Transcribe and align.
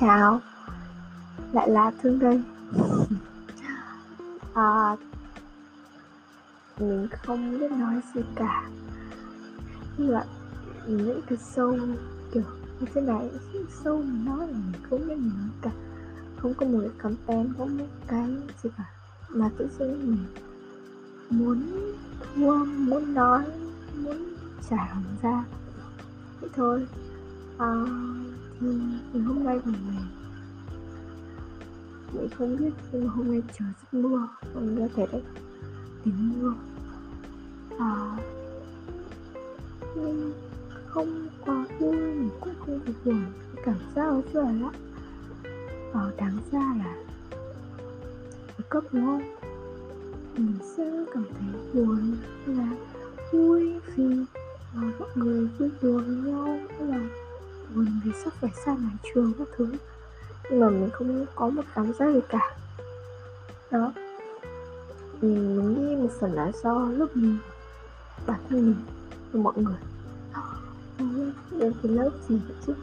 chào. 0.00 0.40
Lại 1.52 1.70
là 1.70 1.92
thương 2.02 2.18
đây 2.18 2.42
à, 4.54 4.96
mình 6.78 7.08
không 7.22 7.58
biết 7.58 7.70
nói 7.70 8.00
gì 8.14 8.20
cả. 8.34 8.68
Nhưng 9.98 10.12
mà 10.12 10.24
những 10.86 11.20
cái 11.26 11.38
sâu 11.38 11.78
kiểu 12.32 12.42
như 12.80 12.86
thế 12.94 13.00
này 13.00 13.30
sâu 13.84 13.96
mình 13.96 14.24
nói 14.24 14.38
là 14.38 14.52
mình 14.52 14.82
không 14.90 15.08
biết 15.08 15.16
nói 15.18 15.48
cả. 15.62 15.70
Không 16.36 16.54
có 16.54 16.66
một 16.66 16.78
cái 16.80 16.90
content 16.98 17.58
không 17.58 17.78
một 17.78 17.84
cái 18.06 18.36
gì 18.62 18.70
cả. 18.78 18.84
Mà 19.28 19.50
tự 19.58 19.68
dưng 19.78 20.00
mình 20.02 20.24
muốn 21.30 21.62
thua 22.34 22.64
muốn 22.64 23.14
nói 23.14 23.44
muốn 24.04 24.34
trả 24.70 24.94
ra. 25.22 25.44
Vậy 26.40 26.50
thôi. 26.56 26.86
À, 27.58 27.84
thì, 29.12 29.20
hôm 29.20 29.44
nay 29.44 29.58
của 29.64 29.70
mình 29.70 30.06
mình 32.12 32.28
không 32.38 32.56
biết 32.56 32.70
nhưng 32.92 33.04
mà 33.04 33.12
hôm 33.12 33.30
nay 33.30 33.42
trời 33.58 33.68
rất 33.68 33.98
mưa. 33.98 34.28
Mình 34.54 34.88
có 34.96 35.04
thể 35.12 35.22
tìm 36.04 36.32
mưa. 36.40 36.54
À, 37.78 38.16
nhưng 39.96 40.32
không 40.86 41.28
quá 41.46 41.66
vui 41.78 41.96
mình 41.96 42.30
cũng 42.40 42.54
không 42.58 42.80
được 42.86 42.92
buồn. 43.04 43.24
Cảm 43.64 43.76
giác 43.94 44.04
ở 44.04 44.22
chỗ 44.32 44.42
lắm 44.42 44.72
ờ, 45.92 46.12
đáng 46.18 46.38
ra 46.52 46.74
là 46.78 46.94
ở 48.58 48.64
cấp 48.68 48.84
đúng 48.92 49.06
không 49.06 49.22
mình 50.36 50.54
sẽ 50.76 51.04
cảm 51.14 51.24
thấy 51.38 51.60
buồn 51.74 52.16
là 52.46 52.68
vui 53.32 53.80
vì 53.96 54.04
ờ, 54.74 54.80
mọi 54.98 55.08
người 55.14 55.48
vui 55.58 55.70
đùa 55.82 56.00
với 56.00 56.16
nhau. 56.16 56.58
Là 56.80 57.23
buồn 57.74 58.00
vì 58.04 58.10
sắp 58.24 58.32
phải 58.40 58.50
xa 58.64 58.74
nhà 58.74 58.90
trường 59.14 59.32
các 59.38 59.48
thứ. 59.56 59.72
Nhưng 60.50 60.60
mà 60.60 60.70
mình 60.70 60.90
không 60.92 61.26
có 61.34 61.48
một 61.48 61.62
cảm 61.74 61.92
giác 61.92 62.14
gì 62.14 62.20
cả. 62.28 62.56
Đó. 63.70 63.92
Mình, 65.20 65.56
mình 65.56 65.88
nghĩ 65.88 65.96
một 65.96 66.10
phần 66.20 66.32
là 66.32 66.52
do 66.62 66.88
lúc 66.88 67.16
mình 67.16 67.38
bản 68.26 68.40
thân 68.48 68.66
mình 68.66 68.76
và 69.32 69.40
mọi 69.40 69.54
người. 69.56 69.76
Đến 71.50 71.72
cái 71.82 71.92
lớp 71.92 72.10
gì 72.28 72.40
vậy 72.48 72.56
chứ? 72.66 72.74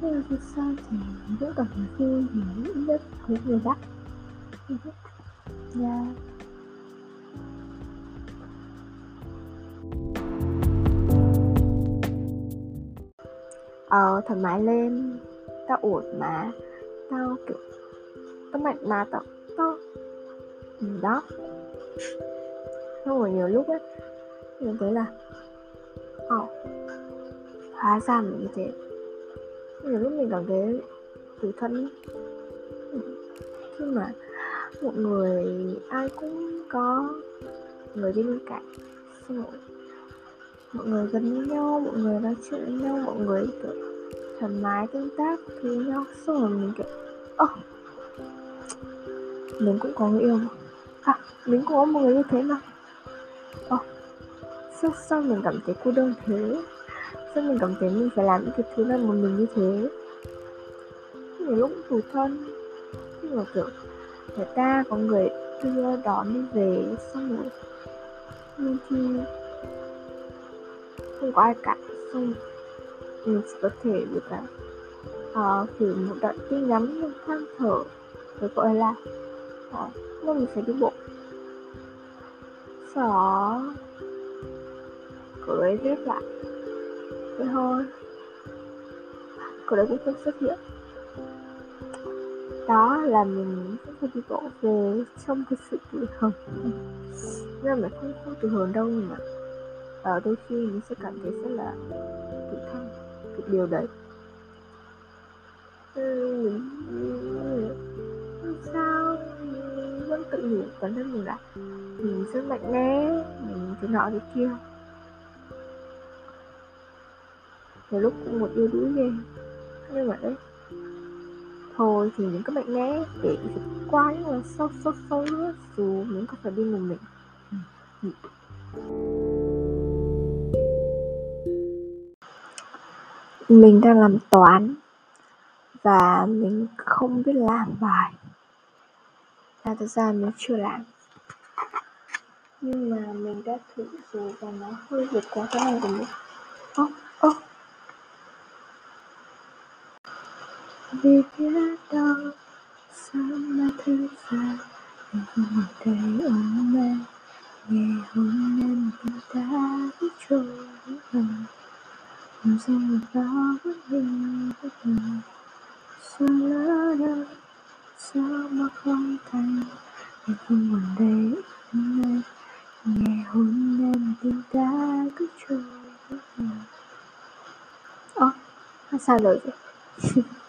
Nhưng 0.00 0.14
mà 0.14 0.22
thực 0.30 0.40
sao 0.56 0.72
thì 0.90 0.96
vẫn 1.40 1.52
cảm 1.56 1.66
thấy 1.74 1.84
vui 1.98 2.26
vì 2.32 2.40
ít 2.64 2.76
nhất 2.76 3.02
thấy 3.26 3.38
người 3.44 3.60
đắt 3.64 3.78
yeah. 5.80 6.06
Ờ 13.88 14.20
thoải 14.26 14.40
mái 14.40 14.62
lên. 14.62 15.18
Tao 15.68 15.78
ổn 15.82 16.04
mà. 16.18 16.52
Tao 17.10 17.36
kiểu 17.46 17.56
tao 18.52 18.62
mạnh 18.62 18.76
mà 18.82 19.06
tao 19.10 19.22
tao 19.56 19.76
ừ, 20.80 20.86
đó. 21.02 21.22
Không 23.04 23.18
rồi 23.18 23.30
nhiều 23.30 23.48
lúc 23.48 23.68
ấy 23.68 23.78
mình 24.60 24.76
thấy 24.80 24.92
là 24.92 25.06
họ 26.28 26.48
hóa 27.72 28.00
ra 28.06 28.20
mình 28.20 28.40
như 28.40 28.48
thế. 28.54 28.72
Nhiều 29.84 29.98
lúc 29.98 30.12
mình 30.12 30.28
cảm 30.30 30.46
thấy 30.46 30.80
tủi 31.42 31.52
thân 31.56 31.88
khi 33.78 33.84
mà 33.84 34.12
một 34.82 34.96
người 34.96 35.46
ai 35.88 36.08
cũng 36.08 36.62
có 36.68 37.08
người 37.94 38.12
đi 38.12 38.22
bên 38.22 38.38
cạnh. 38.46 38.62
Xong 39.28 39.36
rồi 39.36 39.46
mọi 40.72 40.86
người 40.86 41.06
gần 41.06 41.34
với 41.34 41.46
nhau 41.46 41.82
mọi 41.84 41.96
người 41.96 42.20
nói 42.20 42.34
chuyện 42.50 42.64
với 42.64 42.74
nhau 42.74 42.98
mọi 43.06 43.16
người 43.16 43.46
kiểu 43.62 43.72
thoải 44.40 44.52
mái 44.62 44.86
tương 44.86 45.08
tác 45.18 45.40
với 45.62 45.76
nhau. 45.76 46.04
Xong 46.26 46.40
rồi 46.40 46.50
mình 46.50 46.72
kiểu 46.78 46.86
ơ 47.36 47.44
oh, 47.44 47.50
mình 49.60 49.78
cũng 49.80 49.92
có 49.94 50.08
người 50.08 50.20
yêu 50.20 50.36
mà 50.36 50.48
à 51.02 51.18
mình 51.46 51.62
cũng 51.66 51.76
có 51.76 51.84
một 51.84 52.00
người 52.00 52.14
như 52.14 52.22
thế 52.30 52.42
mà. 52.42 52.60
Ơ 53.68 53.76
oh, 53.76 53.82
sao, 54.82 54.90
sao 55.08 55.22
mình 55.22 55.40
cảm 55.44 55.60
thấy 55.66 55.74
cô 55.84 55.90
đơn 55.90 56.14
thế? 56.26 56.62
Sao 57.34 57.42
mình 57.42 57.58
cảm 57.60 57.74
thấy 57.80 57.90
mình 57.90 58.08
phải 58.16 58.24
làm 58.24 58.44
những 58.44 58.54
cái 58.56 58.66
thứ 58.76 58.84
này 58.84 58.98
một 58.98 59.14
mình 59.14 59.36
như 59.36 59.46
thế? 59.54 59.88
Nhiều 61.38 61.56
lúc 61.56 61.70
tủ 61.70 61.82
tủi 61.90 62.02
thân. 62.12 62.44
Nhưng 63.22 63.36
mà 63.36 63.44
kiểu 63.54 63.68
người 64.36 64.46
ta 64.54 64.84
có 64.90 64.96
người 64.96 65.28
đưa 65.62 65.96
đón 66.04 66.34
đi 66.34 66.40
về 66.52 66.96
xong 67.14 67.36
rồi 67.36 67.46
nhưng 68.58 68.76
thì 68.90 68.96
không 71.20 71.32
có 71.32 71.42
ai 71.42 71.54
cả. 71.62 71.76
Xong 72.12 72.34
mình 73.26 73.36
ừ, 73.36 73.40
chỉ 73.46 73.58
có 73.62 73.70
thể 73.82 74.06
được 74.14 74.22
ờ, 74.30 74.36
là 75.34 75.60
uh, 75.62 75.68
gửi 75.78 75.94
một 75.94 76.14
đoạn 76.20 76.36
tin 76.50 76.68
nhắn 76.68 76.86
nhưng 76.94 77.12
than 77.26 77.44
thở 77.58 77.82
với 78.40 78.50
gọi 78.54 78.74
là 78.74 78.94
ờ, 79.72 79.84
uh, 79.84 80.24
nên 80.24 80.36
mình 80.36 80.46
phải 80.54 80.62
đi 80.66 80.72
bộ. 80.80 80.92
Sau 82.94 83.08
đó 83.08 83.62
cậu 85.46 85.56
ấy 85.56 85.76
viết 85.76 85.98
lại 85.98 86.22
thế 87.38 87.44
thôi. 87.52 87.84
Cậu 89.66 89.76
đấy 89.76 89.86
cũng 89.88 89.98
không 90.04 90.14
xuất 90.24 90.34
hiện. 90.40 90.58
Đó 92.68 92.96
là 93.04 93.24
mình 93.24 93.76
sẽ 93.86 93.92
phải 94.00 94.10
đi 94.14 94.20
bộ 94.28 94.42
về 94.62 95.04
trong 95.26 95.44
cái 95.50 95.58
sự 95.70 95.76
tự 95.92 96.06
hưởng 96.18 96.32
nên 97.62 97.80
mình 97.80 97.90
không 98.00 98.12
không 98.24 98.34
tự 98.40 98.48
hưởng 98.48 98.72
đâu 98.72 98.86
mà 98.86 99.16
ở 100.02 100.20
đôi 100.24 100.34
khi 100.48 100.54
mình 100.56 100.80
sẽ 100.88 100.94
cảm 101.02 101.18
thấy 101.22 101.32
rất 101.32 101.50
là 101.50 101.74
tự 102.50 102.58
thân 102.72 102.88
cái 103.24 103.48
điều 103.50 103.66
đấy. 103.66 103.86
Ừ, 105.94 106.60
sao, 108.72 109.16
mình 109.40 110.08
vẫn 110.08 110.22
tự 110.30 110.42
nhủ 110.42 110.62
bản 110.80 110.94
thân 110.94 111.12
mình 111.12 111.24
là 111.24 111.38
mình 111.98 112.24
rất 112.32 112.44
mạnh 112.44 112.72
mẽ, 112.72 113.10
mình 113.40 113.74
thế 113.80 113.88
nọ 113.88 114.10
thế 114.10 114.20
kia. 114.34 114.50
Nhiều 117.90 118.00
lúc 118.00 118.14
cũng 118.24 118.40
một 118.40 118.50
yêu 118.54 118.68
đuối 118.72 118.92
ghê. 118.92 119.10
Nhưng 119.92 120.08
mà 120.08 120.18
đấy, 120.22 120.34
thôi 121.76 122.10
thì 122.16 122.24
những 122.24 122.42
cái 122.42 122.54
mạnh 122.54 122.74
mẽ 122.74 123.04
để 123.22 123.36
vượt 123.42 123.62
qua 123.90 124.12
những 124.12 124.30
là 124.30 124.40
sâu 124.58 124.68
sâu 124.84 124.92
sâu 125.10 125.24
nữa, 125.30 125.54
dù 125.76 126.04
mình 126.04 126.26
có 126.26 126.36
phải 126.42 126.52
đi 126.52 126.64
một 126.64 126.78
mình. 126.78 126.98
Ừ. 128.02 128.08
mình 133.48 133.80
đang 133.80 134.00
làm 134.00 134.18
toán 134.30 134.74
và 135.82 136.26
mình 136.26 136.66
không 136.76 137.22
biết 137.22 137.32
làm 137.34 137.66
bài. 137.80 138.12
À, 139.62 139.74
thật 139.78 139.86
ra 139.86 140.12
mình 140.12 140.30
chưa 140.38 140.56
làm. 140.56 140.84
Nhưng 142.60 142.90
mà 142.90 143.12
mình 143.12 143.42
đã 143.44 143.52
thử 143.74 143.86
rồi 144.12 144.34
và 144.40 144.48
nó 144.60 144.66
hơi 144.88 145.06
vượt 145.06 145.24
quá 145.30 145.46
cái 145.50 145.64
này 145.64 145.80
của 145.82 145.88
mình 145.88 146.06
ơ 146.74 146.86
ô 147.18 147.32
vì 150.92 151.22
biết 151.38 151.76
đâu 151.92 152.14
sao 152.94 153.22
mà 153.38 153.68
thứ 153.84 154.08
giãn 154.30 154.58
mình 155.12 155.24
không 155.34 155.64
thấy 155.80 155.98
ôm 156.24 156.74
em 156.76 157.00
ngày 157.68 158.02
hôm 158.12 158.60
em 158.62 158.90
tình 159.02 159.20
ta 159.34 159.78
trôi 160.28 160.46
hầm 161.12 161.37
làm 162.44 162.58
sao 162.66 162.76
mà 162.78 162.98
đó 163.14 163.56
vẫn 163.64 163.74
hình 163.88 164.50
bất 164.62 164.68
ngờ 164.84 165.20
sao 166.02 166.28
lỡ 166.28 166.94
đâu 166.98 167.24
sao 167.98 168.48
mà 168.50 168.64
không 168.74 169.16
thành 169.30 169.56
ngày 170.26 170.36
không 170.48 170.68
còn 170.72 170.82
đây 170.98 171.42
ôm 171.72 172.02
em 172.02 172.22
nghe 172.84 173.24
hôn 173.28 173.78
em 173.94 174.14
tình 174.22 174.42
ta 174.52 175.04
cứ 175.16 175.26
trôi. 175.48 175.62
Hầm 178.16 178.30
ơ 178.90 178.98
sao 179.00 179.18
rồi 179.18 179.40
vậy. 179.44 180.22